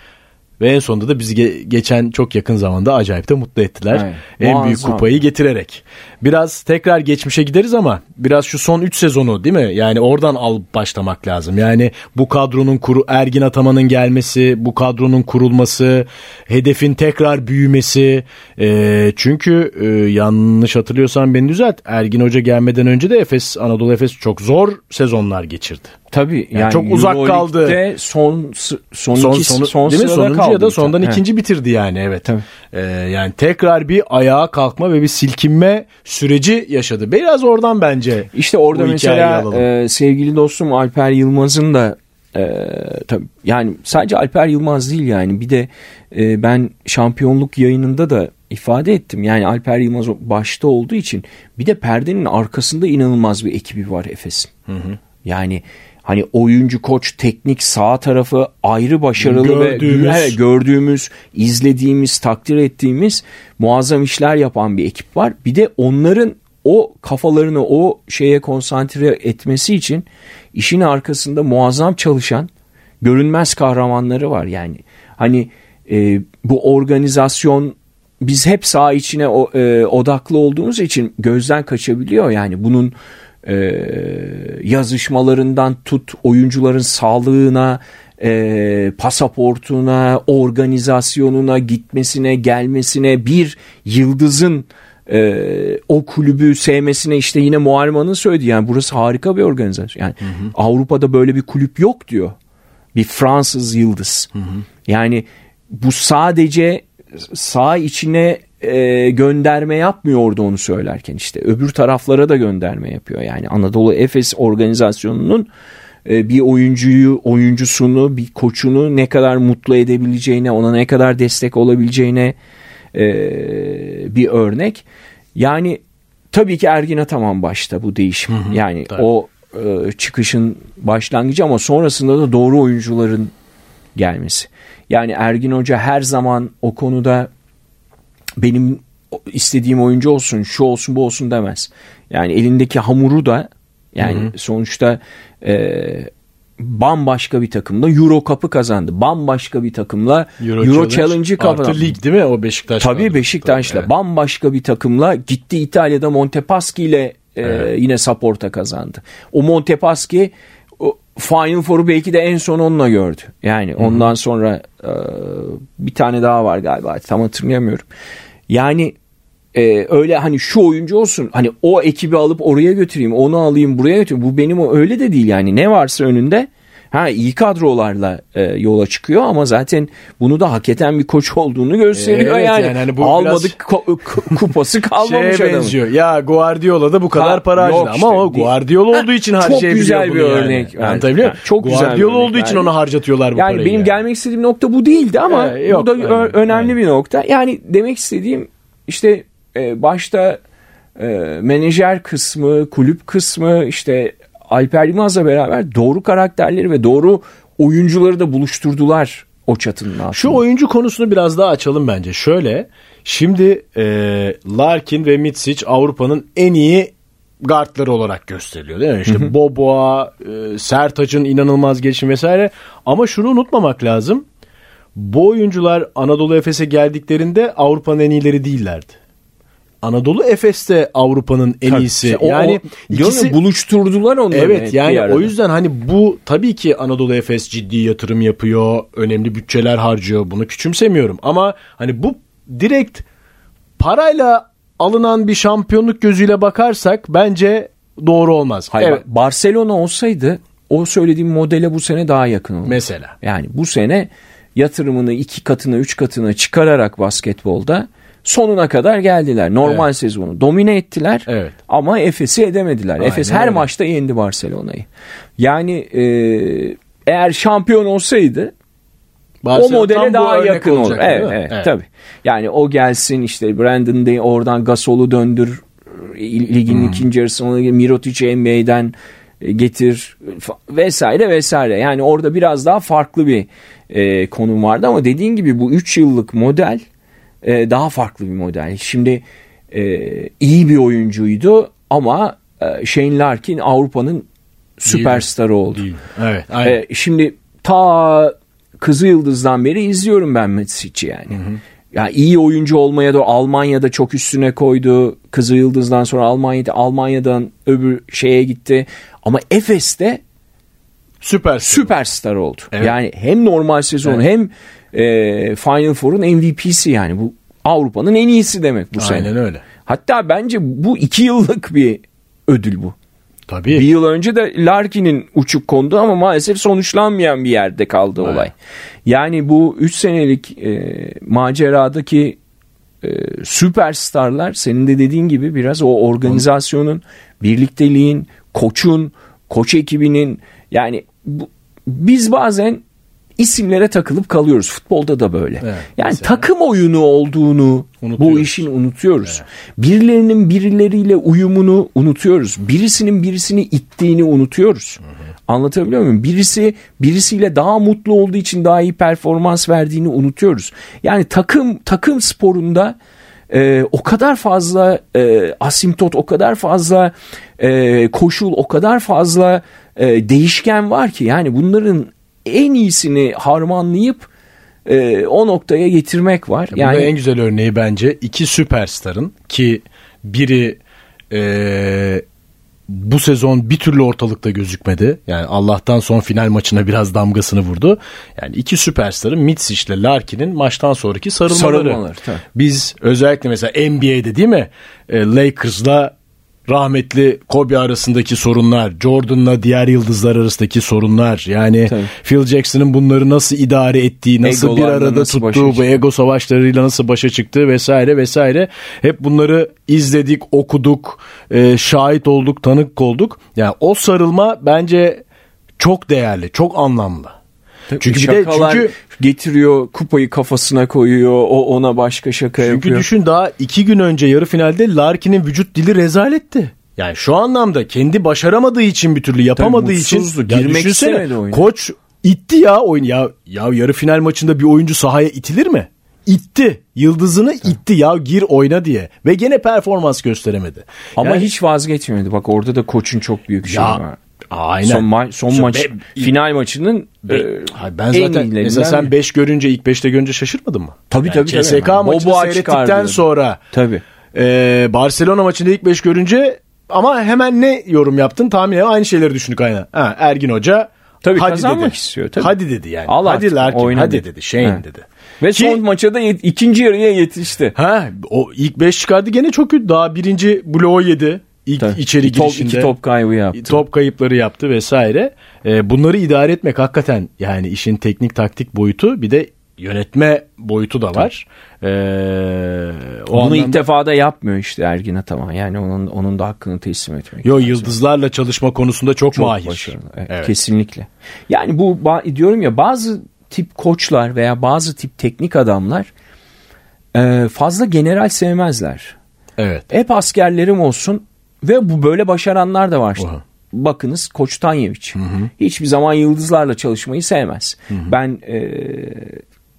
[0.61, 4.01] ve en sonunda da bizi ge- geçen çok yakın zamanda acayip de mutlu ettiler.
[4.05, 4.15] Evet.
[4.41, 4.67] En Muazzam.
[4.67, 5.85] büyük kupayı getirerek.
[6.23, 9.75] Biraz tekrar geçmişe gideriz ama biraz şu son 3 sezonu değil mi?
[9.75, 11.59] Yani oradan al başlamak lazım.
[11.59, 16.07] Yani bu kadronun kuru Ergin Ataman'ın gelmesi, bu kadronun kurulması,
[16.45, 18.25] hedefin tekrar büyümesi.
[18.61, 21.81] E, çünkü e, yanlış hatırlıyorsan beni düzelt.
[21.85, 25.89] Ergin Hoca gelmeden önce de Efes Anadolu Efes çok zor sezonlar geçirdi.
[26.11, 27.95] Tabii yani, yani çok uzak kaldı.
[27.99, 28.53] Son
[28.93, 30.09] son son, iki, sonu, son değil mi?
[30.09, 31.07] Sonuncu ya da sondan He.
[31.07, 32.25] ikinci bitirdi yani evet.
[32.25, 32.43] Tabii.
[32.73, 37.13] Ee, yani tekrar bir ayağa kalkma ve bir silkinme süreci yaşadı.
[37.13, 38.25] Biraz oradan bence.
[38.35, 41.97] İşte orada mesela e, sevgili dostum Alper Yılmaz'ın da
[42.37, 42.67] e,
[43.09, 45.69] tabii yani sadece Alper Yılmaz değil yani bir de
[46.17, 49.23] e, ben şampiyonluk yayınında da ifade ettim.
[49.23, 51.25] Yani Alper Yılmaz başta olduğu için
[51.59, 54.51] bir de perdenin arkasında inanılmaz bir ekibi var Efes'in.
[55.25, 55.63] Yani
[56.09, 60.07] hani oyuncu koç teknik sağ tarafı ayrı başarılı gördüğümüz.
[60.07, 63.25] ve gördüğümüz, izlediğimiz, takdir ettiğimiz
[63.59, 65.33] muazzam işler yapan bir ekip var.
[65.45, 66.35] Bir de onların
[66.65, 70.05] o kafalarını o şeye konsantre etmesi için
[70.55, 72.49] işin arkasında muazzam çalışan
[73.03, 74.77] görünmez kahramanları var yani.
[75.17, 75.51] Hani
[75.91, 77.75] e, bu organizasyon
[78.23, 82.93] biz hep sağ içine o, e, odaklı olduğumuz için gözden kaçabiliyor yani bunun
[83.47, 83.55] e,
[84.63, 87.81] yazışmalarından tut oyuncuların sağlığına
[88.23, 94.65] e, pasaportuna organizasyonuna gitmesine gelmesine bir yıldızın
[95.13, 100.25] e, o kulübü sevmesine işte yine Muharrem'in söyledi yani burası harika bir organizasyon yani hı
[100.25, 100.51] hı.
[100.55, 102.31] Avrupa'da böyle bir kulüp yok diyor
[102.97, 104.43] bir Fransız yıldız hı hı.
[104.87, 105.25] yani
[105.71, 106.83] bu sadece
[107.35, 113.21] sağ içine e, gönderme yapmıyordu onu söylerken işte öbür taraflara da gönderme yapıyor.
[113.21, 115.49] Yani Anadolu Efes organizasyonunun
[116.11, 122.35] e, bir oyuncuyu, oyuncusunu, bir koçunu ne kadar mutlu edebileceğine, ona ne kadar destek olabileceğine
[122.95, 123.07] e,
[124.17, 124.85] bir örnek.
[125.35, 125.79] Yani
[126.33, 128.35] tabii ki Ergin Ataman başta bu değişim.
[128.35, 129.03] Hı hı, yani tabii.
[129.03, 133.31] o e, çıkışın başlangıcı ama sonrasında da doğru oyuncuların
[133.97, 134.49] gelmesi.
[134.91, 137.29] Yani Ergin Hoca her zaman o konuda
[138.43, 138.79] benim
[139.33, 141.71] istediğim oyuncu olsun, şu olsun, bu olsun demez.
[142.11, 143.49] Yani elindeki hamuru da
[143.95, 144.33] yani Hı-hı.
[144.37, 145.01] sonuçta
[145.47, 146.11] e,
[146.61, 149.01] bambaşka bir takımla Euro Cup'ı kazandı.
[149.01, 151.69] Bambaşka bir takımla Euro, Euro Challenge'ı kazandı.
[151.69, 152.83] Artı lig değil mi o Beşiktaş?
[152.83, 153.79] Tabii Beşiktaş'la.
[153.79, 153.91] Evet.
[153.91, 157.03] Bambaşka bir takımla gitti İtalya'da Montepaschi ile
[157.37, 157.81] e, evet.
[157.81, 159.03] yine Saporta kazandı.
[159.33, 160.33] O Montepaschi
[161.19, 163.21] Final Four'u belki de en son onunla gördü.
[163.43, 163.83] Yani Hı-hı.
[163.83, 164.91] ondan sonra e,
[165.79, 167.87] bir tane daha var galiba tam hatırlayamıyorum.
[168.49, 168.95] Yani
[169.55, 173.99] e, öyle hani şu oyuncu olsun hani o ekibi alıp oraya götüreyim onu alayım buraya
[173.99, 174.33] götüreyim.
[174.33, 175.57] Bu benim o öyle de değil yani.
[175.57, 176.49] Ne varsa önünde
[176.91, 179.89] Ha iyi kadrolarla e, yola çıkıyor ama zaten
[180.21, 182.67] bunu da hak eden bir koç olduğunu gösteriyor evet, yani.
[182.67, 183.67] yani hani bu Almadık
[184.37, 185.89] kupası kalmamış şeye benziyor.
[185.91, 189.73] Ya Guardiola da bu kadar ha, para harcadı işte, ama o Guardiola olduğu için harcayabiliyor
[189.73, 190.75] Çok güzel bir örnek.
[190.75, 191.01] Yani.
[191.05, 193.67] Yani, yani, çok Guardiola güzel olduğu için onu harcatıyorlar bu yani parayı.
[193.67, 193.85] Benim yani.
[193.85, 197.25] gelmek istediğim nokta bu değildi ama ee, yok, bu da önemli, önemli bir nokta.
[197.29, 198.49] Yani demek istediğim
[198.87, 199.25] işte
[199.57, 200.39] e, başta
[201.01, 201.07] e,
[201.43, 204.13] menajer kısmı, kulüp kısmı işte
[204.51, 207.23] Alper Yılmaz'la beraber doğru karakterleri ve doğru
[207.59, 210.13] oyuncuları da buluşturdular o çatının altında.
[210.13, 212.13] Şu oyuncu konusunu biraz daha açalım bence.
[212.13, 212.69] Şöyle
[213.05, 213.85] şimdi e,
[214.59, 216.95] Larkin ve Mitsic Avrupa'nın en iyi
[217.41, 219.01] guardları olarak gösteriliyor değil mi?
[219.01, 220.15] İşte Boboa,
[220.55, 222.51] e, Sertaç'ın inanılmaz gelişim vesaire.
[222.87, 224.25] Ama şunu unutmamak lazım.
[224.97, 228.93] Bu oyuncular Anadolu Efes'e geldiklerinde Avrupa'nın en iyileri değillerdi.
[229.83, 232.17] Anadolu Efes'te Avrupa'nın en tabii, iyisi.
[232.17, 232.61] O, yani
[232.91, 234.41] o, ikisi buluşturdular onları.
[234.41, 239.77] Evet yani o yüzden hani bu tabii ki Anadolu Efes ciddi yatırım yapıyor, önemli bütçeler
[239.77, 240.31] harcıyor.
[240.31, 242.15] Bunu küçümsemiyorum ama hani bu
[242.61, 243.01] direkt
[243.79, 247.69] parayla alınan bir şampiyonluk gözüyle bakarsak bence
[248.07, 248.69] doğru olmaz.
[248.73, 249.03] Hayır, evet.
[249.07, 250.39] Barcelona olsaydı
[250.71, 252.69] o söylediğim modele bu sene daha yakın olur.
[252.69, 253.19] Mesela.
[253.23, 254.09] Yani bu sene
[254.57, 257.89] yatırımını iki katına üç katına çıkararak basketbolda
[258.29, 259.55] sonuna kadar geldiler.
[259.55, 259.97] Normal Evet.
[259.97, 261.53] sezonu domine ettiler Evet.
[261.69, 262.95] ama Efes'i edemediler.
[262.95, 263.51] Aynen Efes her öyle.
[263.51, 264.85] maçta yendi Barcelona'yı.
[265.39, 266.03] Yani e,
[267.07, 268.55] eğer şampiyon olsaydı
[269.43, 270.79] o Barcelona tam modele daha yakın olur.
[270.81, 271.49] olacaktı, Evet, mi?
[271.53, 271.85] evet, tabii.
[272.25, 275.63] Yani o gelsin işte Brandon Day oradan Gasol'u döndür
[276.55, 276.89] ligin Hmm.
[276.89, 278.95] ikinci yarısına Mirotic'i NBA'den
[279.41, 280.17] e, getir
[280.71, 281.79] vesaire vesaire.
[281.79, 283.47] Yani orada biraz daha farklı bir
[283.91, 286.81] e, konum vardı ama dediğin gibi bu 3 yıllık model
[287.43, 288.77] e, daha farklı bir model.
[288.77, 289.23] Şimdi
[289.75, 289.83] e,
[290.41, 294.25] iyi bir oyuncuydu ama e, Shane Larkin Avrupa'nın
[294.79, 295.79] süperstarı oldu.
[295.83, 295.95] Değil.
[296.23, 296.45] Evet.
[296.51, 296.73] Aynen.
[296.73, 298.35] E, şimdi ta
[298.79, 301.39] Kızı Yıldız'dan beri izliyorum ben Metsic'i yani.
[301.93, 305.19] Ya iyi oyuncu olmaya da Almanya'da çok üstüne koydu.
[305.31, 308.87] Kızı Yıldız'dan sonra Almanya'da Almanya'dan öbür şeye gitti.
[309.23, 310.21] Ama Efes'te
[311.21, 311.59] Süper.
[311.59, 312.61] süperstar oldu.
[312.73, 312.87] Evet.
[312.87, 314.51] Yani hem normal sezon hem
[314.93, 319.17] e, Final Four'un MVP'si yani bu Avrupa'nın en iyisi demek bu sene.
[319.19, 319.61] Aynen öyle.
[319.85, 322.01] Hatta bence bu iki yıllık bir
[322.49, 322.95] ödül bu.
[323.49, 323.69] Tabii.
[323.69, 328.35] Bir yıl önce de Larkin'in uçuk kondu ama maalesef sonuçlanmayan bir yerde kaldı Evet.
[328.35, 328.51] olay.
[329.07, 330.93] Yani bu 3 senelik e,
[331.27, 332.39] maceradaki
[333.03, 333.09] e,
[333.45, 337.03] süperstarlar senin de dediğin gibi biraz o organizasyonun,
[337.43, 339.13] birlikteliğin, koçun,
[339.49, 341.49] koç ekibinin yani bu,
[341.87, 342.83] biz bazen
[343.39, 344.71] isimlere takılıp kalıyoruz.
[344.71, 345.61] Futbolda da böyle.
[345.65, 346.29] Evet, yani mesela.
[346.29, 349.43] takım oyunu olduğunu bu işin unutuyoruz.
[349.79, 352.57] Birilerinin birileriyle uyumunu unutuyoruz.
[352.69, 354.99] Birisinin birisini ittiğini unutuyoruz.
[355.49, 356.23] Anlatabiliyor muyum?
[356.23, 360.73] Birisi birisiyle daha mutlu olduğu için daha iyi performans verdiğini unutuyoruz.
[361.03, 362.99] Yani takım takım sporunda
[363.53, 367.13] e, o kadar fazla e, asimptot, o kadar fazla
[367.59, 369.63] e, koşul, o kadar fazla
[369.99, 372.07] e, değişken var ki yani bunların
[372.47, 374.29] en iyisini harmanlayıp
[374.87, 376.69] e, o noktaya getirmek var.
[376.77, 379.83] Yani en güzel örneği bence iki süperstarın ki
[380.25, 380.79] biri
[381.33, 382.23] eee,
[382.89, 385.21] bu sezon bir türlü ortalıkta gözükmedi.
[385.27, 387.99] Yani Allah'tan son final maçına biraz damgasını vurdu.
[388.43, 391.89] Yani iki süperstarın Mitsic ile Larkin'in maçtan sonraki sarılmaları.
[391.89, 392.15] Sarılmaları.
[392.57, 394.71] Biz özellikle mesela NBA'de değil mi?
[395.09, 396.18] E, Lakers'la
[396.71, 401.45] rahmetli Kobe arasındaki sorunlar, Jordan'la diğer yıldızlar arasındaki sorunlar.
[401.49, 402.05] Yani Tabii.
[402.25, 407.09] Phil Jackson'ın bunları nasıl idare ettiği, nasıl bir arada nasıl tuttuğu, bu ego savaşlarıyla nasıl
[407.09, 408.69] başa çıktı vesaire vesaire.
[409.03, 411.19] Hep bunları izledik, okuduk,
[411.51, 413.39] e, şahit olduk, tanık olduk.
[413.57, 415.25] Yani o sarılma bence
[415.79, 417.38] çok değerli, çok anlamlı.
[418.01, 422.99] Çünkü bir de çünkü getiriyor kupayı kafasına koyuyor o ona başka şaka Çünkü yapıyor.
[422.99, 426.73] düşün daha iki gün önce yarı finalde Larkin'in vücut dili rezaletti.
[426.97, 431.57] Yani şu anlamda kendi başaramadığı için bir türlü yapamadığı Tabii için girmek istemedi oyuna.
[431.57, 431.91] Koç
[432.23, 435.89] itti ya oyun ya ya yarı final maçında bir oyuncu sahaya itilir mi?
[436.27, 436.81] İtti.
[436.95, 440.85] Yıldızını itti ya gir oyna diye ve gene performans gösteremedi.
[441.17, 442.33] Ama Yani- hiç vazgeçmedi.
[442.33, 444.17] Bak orada da koçun çok büyük şeyi var.
[444.51, 444.87] Aynen.
[444.89, 448.63] Son, ma- son Şu maç be- final maçının Be- e, Hayır, ben en zaten iyilerinden
[448.63, 449.13] mesela sen biri.
[449.13, 450.95] 5 görünce ilk 5'te görünce şaşırmadın mı?
[451.11, 451.63] Tabii, Yani tabii, tabii.
[451.65, 454.03] CSK maçını Boboğa seyrettikten sonra Tabii.
[454.37, 458.49] Ee, Barcelona maçında ilk 5 görünce ama hemen ne yorum yaptın?
[458.51, 459.87] Tahminen aynı şeyleri düşündük aynen.
[459.93, 460.89] Ha, Ergin Hoca
[461.23, 461.95] Tabii hadi kazanmak dedi.
[461.95, 462.45] istiyor, tabii.
[462.45, 463.07] Hadi dedi yani.
[463.09, 464.25] Al hadi Larkin hadi dedi.
[464.25, 464.43] dedi.
[464.43, 464.85] Shane Ha.
[464.85, 464.99] dedi.
[465.43, 467.73] Ve Ki- son maça da ikinci yarıya yetişti.
[467.77, 469.89] Ha o ilk 5 çıkardı gene çok kötü.
[469.89, 471.41] Daha birinci bloğu yedi.
[471.69, 472.01] İlk Tabii.
[472.01, 472.69] içeri top- girişinde.
[472.69, 473.63] iki top kaybı yaptı.
[473.63, 475.35] Top kayıpları yaptı vesaire.
[475.65, 481.15] Ee, bunları idare etmek hakikaten yani işin teknik taktik boyutu bir de yönetme boyutu da
[481.15, 481.47] var.
[481.83, 481.87] Ee,
[483.29, 485.53] o Bunu anlamda- ilk defa da yapmıyor işte Ergin Ataman.
[485.53, 487.45] Yani onun onun da hakkını teslim etmek.
[487.47, 487.69] Yo lazım.
[487.69, 489.67] yıldızlarla çalışma konusunda çok, Çok mahir.
[489.67, 490.03] başarılı.
[490.17, 490.47] Evet, Evet.
[490.47, 491.07] Kesinlikle.
[491.49, 491.99] Yani bu
[492.37, 496.07] diyorum ya bazı tip koçlar veya bazı tip teknik adamlar
[497.17, 499.17] e, fazla general sevmezler.
[499.59, 499.85] Evet.
[499.93, 501.27] Hep askerlerim olsun
[501.65, 503.15] ve bu böyle başaranlar da var.
[503.17, 503.29] işte.
[503.29, 503.43] Oha.
[503.73, 505.15] Bakınız Koç Tanyeviç.
[505.61, 507.77] Hiçbir zaman yıldızlarla çalışmayı sevmez.
[507.91, 508.71] Ben e,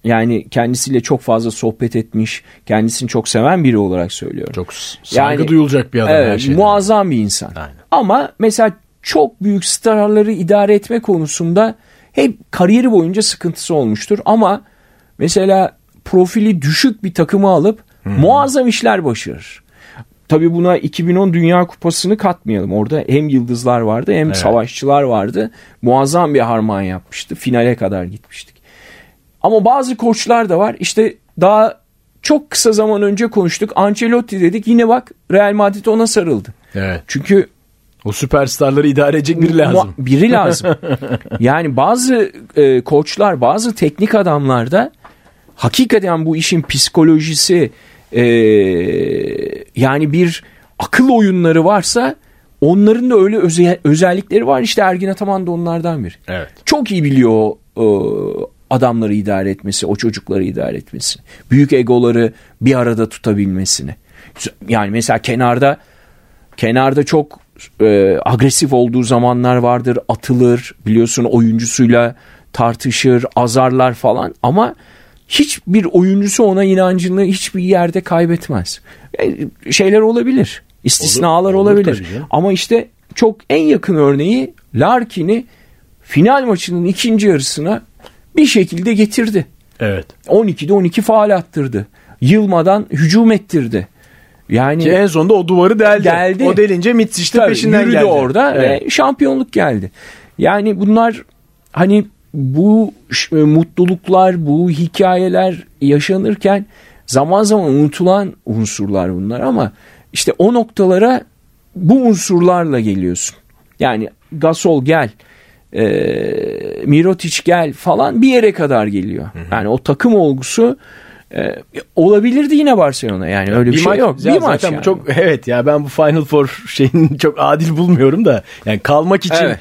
[0.04, 4.52] yani kendisiyle çok fazla sohbet etmiş, kendisini çok seven biri olarak söylüyorum.
[4.52, 6.56] Çok saygı Yani- duyulacak bir adam her Evet, şeyden.
[6.58, 7.52] muazzam bir insan.
[7.56, 7.74] Aynen.
[7.90, 11.74] Ama mesela çok büyük starları idare etme konusunda
[12.12, 14.18] hep kariyeri boyunca sıkıntısı olmuştur.
[14.24, 14.62] Ama
[15.18, 19.62] mesela profili düşük bir takımı alıp muazzam işler başarır.
[20.30, 22.72] Tabii buna 2010 Dünya Kupası'nı katmayalım.
[22.72, 24.36] Orada hem yıldızlar vardı hem Evet.
[24.36, 25.50] savaşçılar vardı.
[25.82, 27.34] Muazzam bir harman yapmıştı.
[27.34, 28.54] Finale kadar gitmiştik.
[29.42, 30.76] Ama bazı koçlar da var.
[30.80, 31.80] İşte daha
[32.22, 33.72] çok kısa zaman önce konuştuk.
[33.76, 34.66] Ancelotti dedik.
[34.66, 36.48] Yine bak Real Madrid ona sarıldı.
[36.74, 37.02] Evet.
[37.06, 37.48] Çünkü
[38.04, 39.94] O süperstarları idare edecek biri lazım.
[39.98, 40.74] Biri lazım.
[41.40, 44.92] yani bazı e, koçlar, bazı teknik adamlar da
[45.56, 47.70] hakikaten bu işin psikolojisi
[48.12, 48.22] e,
[49.76, 50.44] yani bir
[50.78, 52.14] akıl oyunları varsa
[52.60, 54.62] onların da öyle özel, özellikleri var.
[54.62, 56.14] İşte Ergin Ataman da onlardan biri.
[56.28, 56.48] Evet.
[56.64, 57.84] Çok iyi biliyor e,
[58.70, 61.22] adamları idare etmesi, o çocukları idare etmesini.
[61.50, 63.94] Büyük egoları bir arada tutabilmesini.
[64.68, 65.76] Yani mesela kenarda
[66.56, 67.40] kenarda çok
[67.80, 69.98] e, agresif olduğu zamanlar vardır.
[70.08, 72.14] Atılır biliyorsun oyuncusuyla
[72.52, 74.74] tartışır, azarlar falan ama
[75.30, 78.80] hiçbir oyuncusu ona inancını hiçbir yerde kaybetmez.
[79.20, 79.36] E,
[79.72, 80.62] şeyler olabilir.
[80.84, 82.00] İstisnalar olur, olabilir.
[82.00, 85.44] Olur ama işte çok en yakın örneği Larkin'i
[86.02, 87.82] final maçının ikinci yarısına
[88.36, 89.46] bir şekilde getirdi.
[89.80, 90.06] Evet.
[90.26, 91.86] 12'de 12 faal attırdı.
[92.20, 93.88] Yılmadan hücum ettirdi.
[94.48, 96.04] Yani Ki en sonunda o duvarı deldi.
[96.04, 96.44] deldi.
[96.44, 98.04] O delince Mitsic de peşinden yürüdü geldi.
[98.04, 98.82] orada evet.
[98.82, 99.90] ve şampiyonluk geldi.
[100.38, 101.22] Yani bunlar
[101.72, 102.92] hani bu
[103.32, 106.66] e, mutluluklar, bu hikayeler yaşanırken
[107.06, 109.72] zaman zaman unutulan unsurlar bunlar ama
[110.12, 111.20] işte o noktalara
[111.76, 113.36] bu unsurlarla geliyorsun.
[113.80, 115.10] Yani Gasol gel,
[115.72, 115.82] e,
[116.86, 119.24] Mirotic gel falan bir yere kadar geliyor.
[119.24, 119.42] Hı hı.
[119.50, 120.78] Yani o takım olgusu
[121.34, 121.56] e,
[121.96, 124.16] olabilirdi yine Barcelona yani öyle bir, bir şey maç, yok.
[124.16, 124.82] Bir zaten maç yani.
[124.82, 129.44] çok evet ya ben bu Final Four şeyini çok adil bulmuyorum da yani kalmak için
[129.44, 129.58] evet.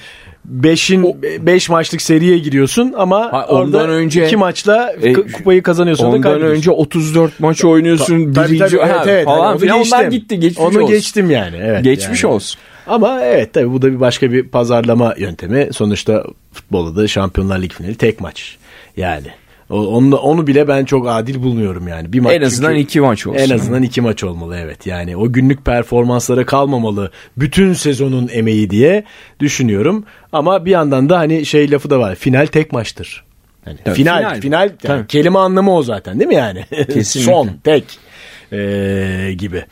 [0.62, 6.42] 5'in 5 maçlık seriye giriyorsun ama ha, ondan önce iki maçla e, kupayı kazanıyorsun ondan
[6.42, 9.80] da önce 34 maç oynuyorsun Ta, birinci tabii, tabii, evet, evet, falan hani filan.
[9.80, 10.88] Onlar gitti geçmiş onu olsun.
[10.88, 12.34] geçtim yani evet geçmiş yani.
[12.34, 12.60] olsun.
[12.88, 15.70] Ama evet tabii bu da bir başka bir pazarlama yöntemi.
[15.74, 18.58] Sonuçta futbolda da Şampiyonlar Ligi finali tek maç
[18.98, 19.28] yani
[19.70, 22.14] onu, onu bile ben çok adil bulmuyorum yani.
[22.14, 23.40] Bir maç en azından çünkü, iki maç olsun.
[23.40, 24.86] En azından iki maç olmalı evet.
[24.86, 27.12] Yani o günlük performanslara kalmamalı.
[27.38, 29.04] Bütün sezonun emeği diye
[29.40, 30.04] düşünüyorum.
[30.32, 32.16] Ama bir yandan da hani şey lafı da var.
[32.16, 33.24] Final tek maçtır.
[33.66, 36.66] Yani Tabii, final, final, final yani kelime anlamı o zaten değil mi yani?
[36.70, 37.32] Kesinlikle.
[37.32, 37.84] Son, tek
[38.54, 39.64] ee, gibi.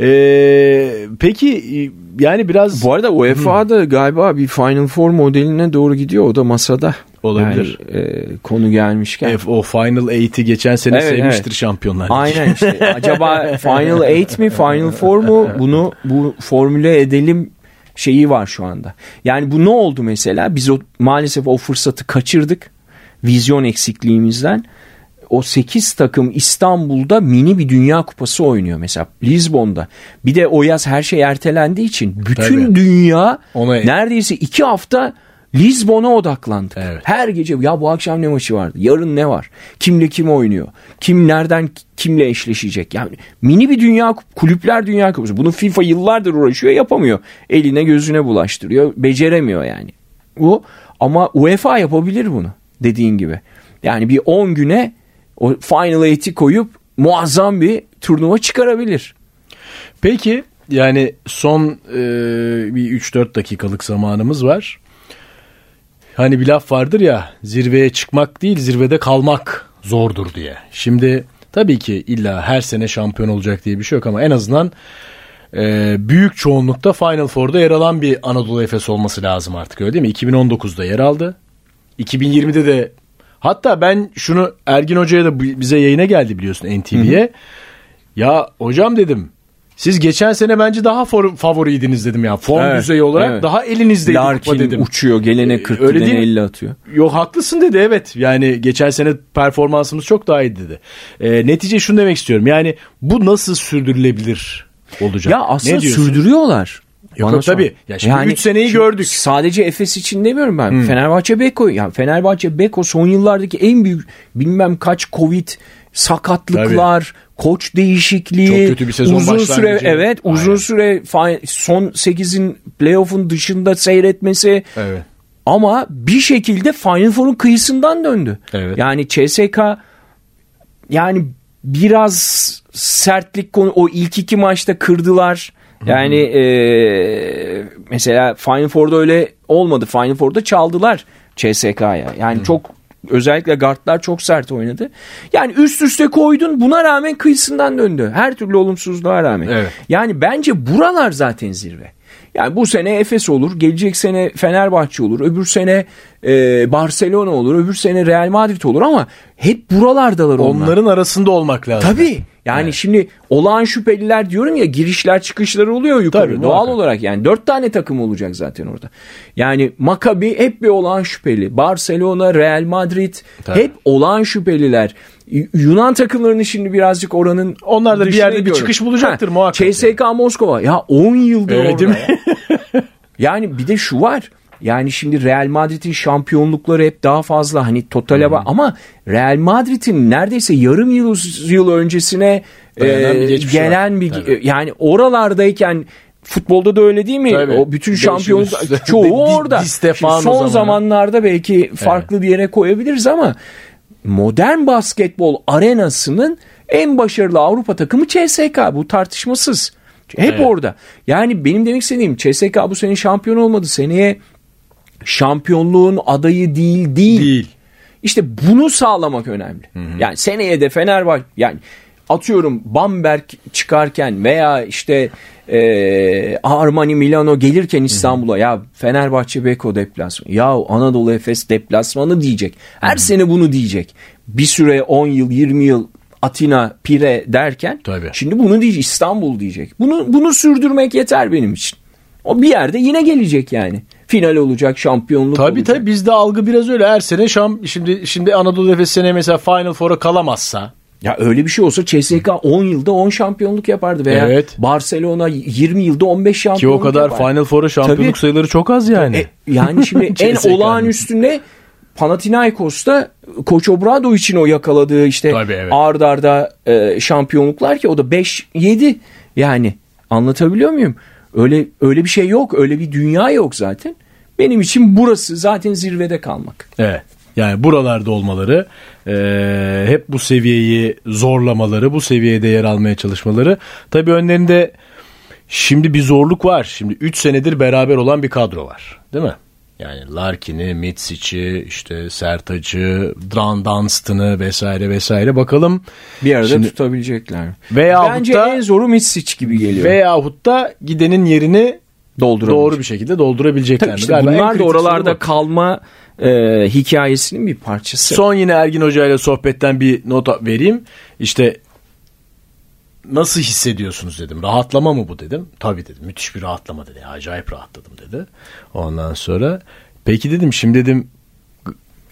[0.00, 2.84] Ee, peki yani biraz...
[2.84, 6.24] Bu arada UEFA'da galiba bir Final Four modeline doğru gidiyor.
[6.24, 6.94] O da masada.
[7.24, 7.78] Olabilir.
[7.94, 9.28] Yani, e, konu gelmişken.
[9.28, 11.54] E, o Final 8'i geçen sene evet, sevmiştir evet.
[11.54, 12.06] şampiyonlar.
[12.10, 12.94] Aynen işte.
[12.94, 17.50] Acaba Final 8 mi Final 4 mu bunu bu formüle edelim
[17.96, 18.94] şeyi var şu anda.
[19.24, 20.54] Yani bu ne oldu mesela?
[20.54, 22.70] Biz o, maalesef o fırsatı kaçırdık.
[23.24, 24.64] Vizyon eksikliğimizden
[25.30, 29.88] o 8 takım İstanbul'da mini bir dünya kupası oynuyor mesela Lisbon'da.
[30.24, 32.74] Bir de o yaz her şey ertelendiği için bütün Tabii.
[32.74, 33.74] dünya Ona...
[33.74, 35.12] neredeyse 2 hafta
[35.54, 36.78] Lisbon'a odaklandık.
[36.78, 37.00] Evet.
[37.04, 38.78] Her gece ya bu akşam ne maçı vardı?
[38.78, 39.50] Yarın ne var?
[39.80, 40.68] Kimle kim oynuyor?
[41.00, 42.94] Kim nereden kimle eşleşecek?
[42.94, 43.10] Yani
[43.42, 45.36] mini bir dünya kulüpler dünya kupası.
[45.36, 47.18] Bunu FIFA yıllardır uğraşıyor yapamıyor.
[47.50, 48.92] Eline gözüne bulaştırıyor.
[48.96, 49.90] Beceremiyor yani.
[50.38, 50.62] Bu
[51.00, 52.48] ama UEFA yapabilir bunu
[52.80, 53.40] dediğin gibi.
[53.82, 54.94] Yani bir 10 güne
[55.36, 59.14] o Final 8'i koyup muazzam bir turnuva çıkarabilir.
[60.00, 61.98] Peki yani son e,
[62.74, 64.80] bir 3-4 dakikalık zamanımız var.
[66.16, 70.56] Hani bir laf vardır ya zirveye çıkmak değil zirvede kalmak zordur diye.
[70.72, 74.72] Şimdi tabii ki illa her sene şampiyon olacak diye bir şey yok ama en azından
[75.56, 80.02] e, büyük çoğunlukta Final Four'da yer alan bir Anadolu Efes olması lazım artık öyle değil
[80.02, 80.10] mi?
[80.10, 81.36] 2019'da yer aldı.
[81.98, 82.92] 2020'de de
[83.40, 87.32] hatta ben şunu Ergin Hoca'ya da bize yayına geldi biliyorsun NTV'ye.
[88.16, 89.30] Ya hocam dedim
[89.76, 92.36] siz geçen sene bence daha for, favoriydiniz dedim ya.
[92.36, 93.42] Form evet, düzeyi olarak evet.
[93.42, 94.82] daha elinizdeydi Larkin dedim.
[94.82, 96.74] uçuyor gelene 40 Öyle gidene 50 atıyor.
[96.94, 98.16] Yok haklısın dedi evet.
[98.16, 100.80] Yani geçen sene performansımız çok daha iyi dedi.
[101.20, 102.46] E, netice şunu demek istiyorum.
[102.46, 104.66] Yani bu nasıl sürdürülebilir
[105.00, 105.32] olacak?
[105.32, 106.83] Ya aslında sürdürüyorlar.
[107.16, 107.74] Yok yok tabii.
[107.88, 109.06] Ya şimdi yani 3 seneyi gördük.
[109.06, 110.70] Sadece Efes için demiyorum ben.
[110.70, 110.82] Hmm.
[110.82, 111.68] Fenerbahçe Beko.
[111.68, 115.48] Yani Fenerbahçe Beko son yıllardaki en büyük bilmem kaç Covid
[115.92, 117.36] sakatlıklar, Tabii.
[117.36, 120.34] koç değişikliği, çok kötü bir sezon uzun süre evet, Aynen.
[120.36, 121.02] uzun süre
[121.46, 124.64] son 8'in playoff'un dışında seyretmesi.
[124.76, 125.02] Evet.
[125.46, 128.38] Ama bir şekilde Final Four'un kıyısından döndü.
[128.52, 128.78] Evet.
[128.78, 129.58] Yani CSK
[130.90, 131.26] yani
[131.64, 135.52] biraz sertlik konu o ilk iki maçta kırdılar.
[135.86, 139.86] Yani e, mesela Final Four'da öyle olmadı.
[139.86, 141.04] Final Four'da çaldılar
[141.36, 142.14] CSK'ya.
[142.20, 142.44] Yani Hı.
[142.44, 142.70] çok
[143.10, 144.90] özellikle guardlar çok sert oynadı.
[145.32, 148.12] Yani üst üste koydun buna rağmen kıyısından döndü.
[148.14, 149.48] Her türlü olumsuzluğa rağmen.
[149.48, 149.68] Evet.
[149.88, 151.92] Yani bence buralar zaten zirve.
[152.34, 155.84] Yani bu sene Efes olur, gelecek sene Fenerbahçe olur, öbür sene
[156.24, 156.32] e,
[156.72, 159.06] Barcelona olur, öbür sene Real Madrid olur ama
[159.36, 160.66] hep buralardalar onlar.
[160.66, 161.90] Onların arasında olmak lazım.
[161.90, 162.18] Tabii.
[162.44, 162.74] Yani Evet.
[162.74, 166.26] şimdi olağan şüpheliler diyorum ya girişler çıkışlar oluyor yukarı.
[166.34, 166.74] Tabii, Doğal muhakkak.
[166.74, 168.90] olarak yani dört tane takım olacak zaten orada.
[169.36, 171.56] Yani Maccabi hep bir olağan şüpheli.
[171.56, 173.58] Barcelona, Real Madrid Tabii.
[173.62, 174.94] hep olağan şüpheliler.
[175.54, 178.58] Yunan takımlarını şimdi birazcık oranın Onlar da bir yerde bir ediyorum.
[178.60, 179.72] çıkış bulacaktır muhakkak.
[179.72, 181.78] CSKA Moskova ya 10 yıldır Evet, orada.
[181.78, 181.96] değil mi?
[182.72, 182.82] ya.
[183.18, 184.30] Yani bir de şu var.
[184.60, 188.76] Yani şimdi Real Madrid'in şampiyonlukları hep daha fazla hani totale bak ama
[189.08, 192.42] Real Madrid'in neredeyse yarım yıl yıl öncesine
[192.80, 194.00] Dayanan e, bir gelen var.
[194.00, 194.40] bir Tabii.
[194.42, 195.84] yani oralardayken
[196.22, 197.30] futbolda da öyle değil mi?
[197.32, 197.52] Tabii.
[197.52, 198.48] O bütün şampiyonluk
[198.86, 199.60] çoğu Di- orada.
[199.60, 200.48] Di Şimdi son zamanı.
[200.50, 203.34] zamanlarda belki farklı bir yere koyabiliriz ama
[204.04, 206.38] modern basketbol arenasının
[206.68, 209.72] en başarılı Avrupa takımı CSK bu tartışmasız.
[210.16, 210.46] Hep Evet.
[210.46, 210.74] orada.
[211.06, 213.66] Yani benim demek istediğim CSK bu sene şampiyon olmadı.
[213.66, 214.18] Seneye
[215.04, 217.20] şampiyonluğun adayı değil değil.
[217.20, 217.48] Değil.
[218.02, 219.62] İşte bunu sağlamak önemli.
[219.98, 221.58] Yani seneye de Fenerbahçe yani
[222.08, 225.10] atıyorum Bamberg çıkarken veya işte
[225.48, 232.54] e, Armani Milano gelirken İstanbul'a ya Fenerbahçe Beko deplasmanı ya Anadolu Efes deplasmanı diyecek.
[232.80, 233.94] Her sene bunu diyecek.
[234.28, 235.86] Bir süre 10 yıl 20 yıl
[236.22, 238.10] Atina Pire derken Tabii.
[238.12, 239.80] şimdi bunu diyecek İstanbul diyecek.
[239.80, 241.78] Bunu bunu sürdürmek yeter benim için.
[242.24, 243.82] O bir yerde yine gelecek yani.
[244.06, 245.66] Final olacak, şampiyonluk Tabii olacak.
[245.66, 246.86] tabii bizde algı biraz öyle.
[246.88, 251.50] Her sene şam şimdi şimdi Anadolu Efes sene mesela Final Four'a kalamazsa Ya öyle bir
[251.50, 254.54] şey olsa CSK 10 yılda 10 şampiyonluk yapardı veya Evet.
[254.58, 257.28] Barcelona 20 yılda 15 ki şampiyonluk o kadar yapardı.
[257.30, 258.18] Final Four'a şampiyonluk Tabii.
[258.18, 259.16] sayıları çok az yani.
[259.16, 260.52] E, yani şimdi en CSK'nın.
[260.54, 261.40] olağanüstünde
[261.96, 263.08] Panathinaikos'ta
[263.46, 265.72] Koç Obrado için o yakaladığı işte Tabii, evet.
[265.72, 268.96] ard arda e, şampiyonluklar ki o da 5-7
[269.36, 269.74] yani
[270.10, 270.94] anlatabiliyor muyum?
[271.34, 272.54] Öyle öyle bir şey yok.
[272.58, 273.96] Öyle bir dünya yok zaten.
[274.38, 276.68] Benim için burası zaten zirvede kalmak.
[276.78, 277.02] Evet.
[277.36, 278.66] Yani buralarda olmaları,
[279.06, 283.58] e, hep bu seviyeyi zorlamaları, bu seviyede yer almaya çalışmaları.
[283.90, 284.72] Tabii önlerinde
[285.48, 286.64] şimdi bir zorluk var.
[286.64, 289.00] Şimdi 3 senedir beraber olan bir kadro var.
[289.12, 289.34] Değil mi?
[289.78, 295.36] Yani Larkin'i, Mitsic'i, işte Sertac'ı, Dran Dunstan'ı vesaire vesaire.
[295.36, 295.82] Bakalım
[296.24, 297.48] Bir arada Şimdi- tutabilecekler.
[297.72, 299.84] Veyahut Bence da- en zoru Mitsic gibi geliyor.
[299.84, 301.78] veyahut da gidenin yerini
[302.20, 303.88] doğru bir şekilde doldurabilecekler.
[303.88, 305.80] Tabii işte Galiba bunlar da oralarda kalma
[306.18, 306.28] e,
[306.68, 308.14] hikayesinin bir parçası.
[308.14, 310.84] Son yine Ergin Hoca ile sohbetten bir not vereyim.
[311.20, 311.56] İşte
[313.12, 314.42] nasıl hissediyorsunuz dedim.
[314.42, 315.48] Rahatlama mı bu dedim.
[315.60, 316.04] Tabii dedim.
[316.04, 317.06] Müthiş bir rahatlama dedi.
[317.06, 318.26] Acayip rahatladım dedi.
[318.74, 319.60] Ondan sonra
[320.04, 321.10] peki dedim şimdi dedim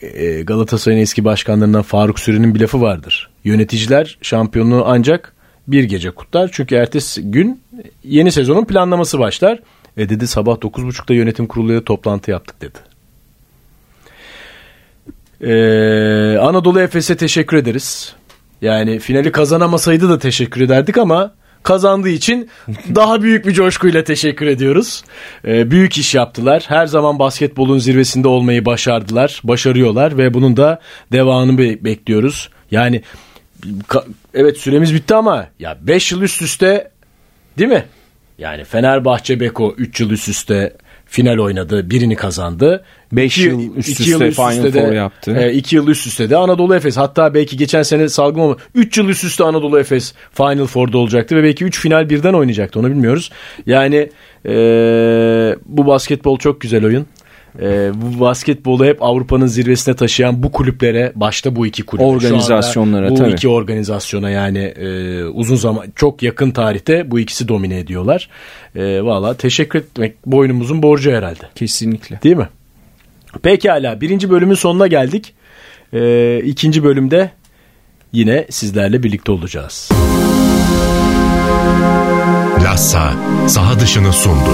[0.03, 3.31] e, Galatasaray'ın eski başkanlarından Faruk Süren'in bir lafı vardır.
[3.45, 5.35] Yöneticiler şampiyonluğu ancak
[5.69, 6.51] bir gece kutlar.
[6.53, 7.63] Çünkü ertesi gün
[8.05, 9.59] yeni sezonun planlaması başlar.
[9.97, 12.79] E dedi sabah 9.30'da yönetim kuruluyla toplantı yaptık dedi.
[15.41, 18.15] Ee, Anadolu Efes'e teşekkür ederiz.
[18.63, 22.51] Yani finali kazanamasaydı da teşekkür ederdik ama kazandığı için
[22.95, 25.05] daha büyük bir coşkuyla teşekkür ediyoruz.
[25.45, 26.65] Ee, büyük iş yaptılar.
[26.69, 30.81] Her zaman basketbolun zirvesinde olmayı başardılar, başarıyorlar ve bunun da
[31.13, 32.51] devamını be- bekliyoruz.
[32.71, 33.03] Yani
[33.89, 36.91] ka- evet süremiz bitti ama ya 5 yıl üst üste
[37.59, 37.85] değil mi?
[38.39, 40.77] Yani Fenerbahçe Beko 3 yıl üst üste
[41.13, 41.91] final oynadı.
[41.91, 42.85] Birini kazandı.
[43.13, 45.37] Beş İki- yıl üst üste Final de- Four yaptı.
[45.41, 46.97] e, iki yıl üst üste de Anadolu Efes.
[46.97, 51.37] Hatta belki geçen sene salgın ama 3 yıl üst üste Anadolu Efes Final Four'da olacaktı
[51.37, 52.81] ve belki 3 final birden oynayacaktı.
[52.81, 53.31] Onu bilmiyoruz.
[53.67, 54.11] Yani
[54.47, 54.53] e,
[55.67, 57.07] bu basketbol çok güzel oyun.
[57.61, 63.15] E, bu basketbolu hep Avrupa'nın zirvesine taşıyan bu kulüplere başta bu iki anda Organizasyonlara, Bu
[63.15, 63.31] tabii.
[63.33, 68.29] iki organizasyona yani e, uzun zaman çok yakın tarihte bu ikisi domine ediyorlar.
[68.77, 71.43] E, Valla teşekkür etmek boynumuzun borcu herhalde.
[71.55, 72.23] Kesinlikle.
[72.23, 72.49] Değil mi?
[73.43, 75.35] Pekala birinci bölümün sonuna geldik.
[75.95, 77.31] Ee, ikinci bölümde
[78.13, 79.89] yine sizlerle birlikte olacağız.
[82.65, 83.13] Lassa
[83.49, 84.51] saha dışını sundu.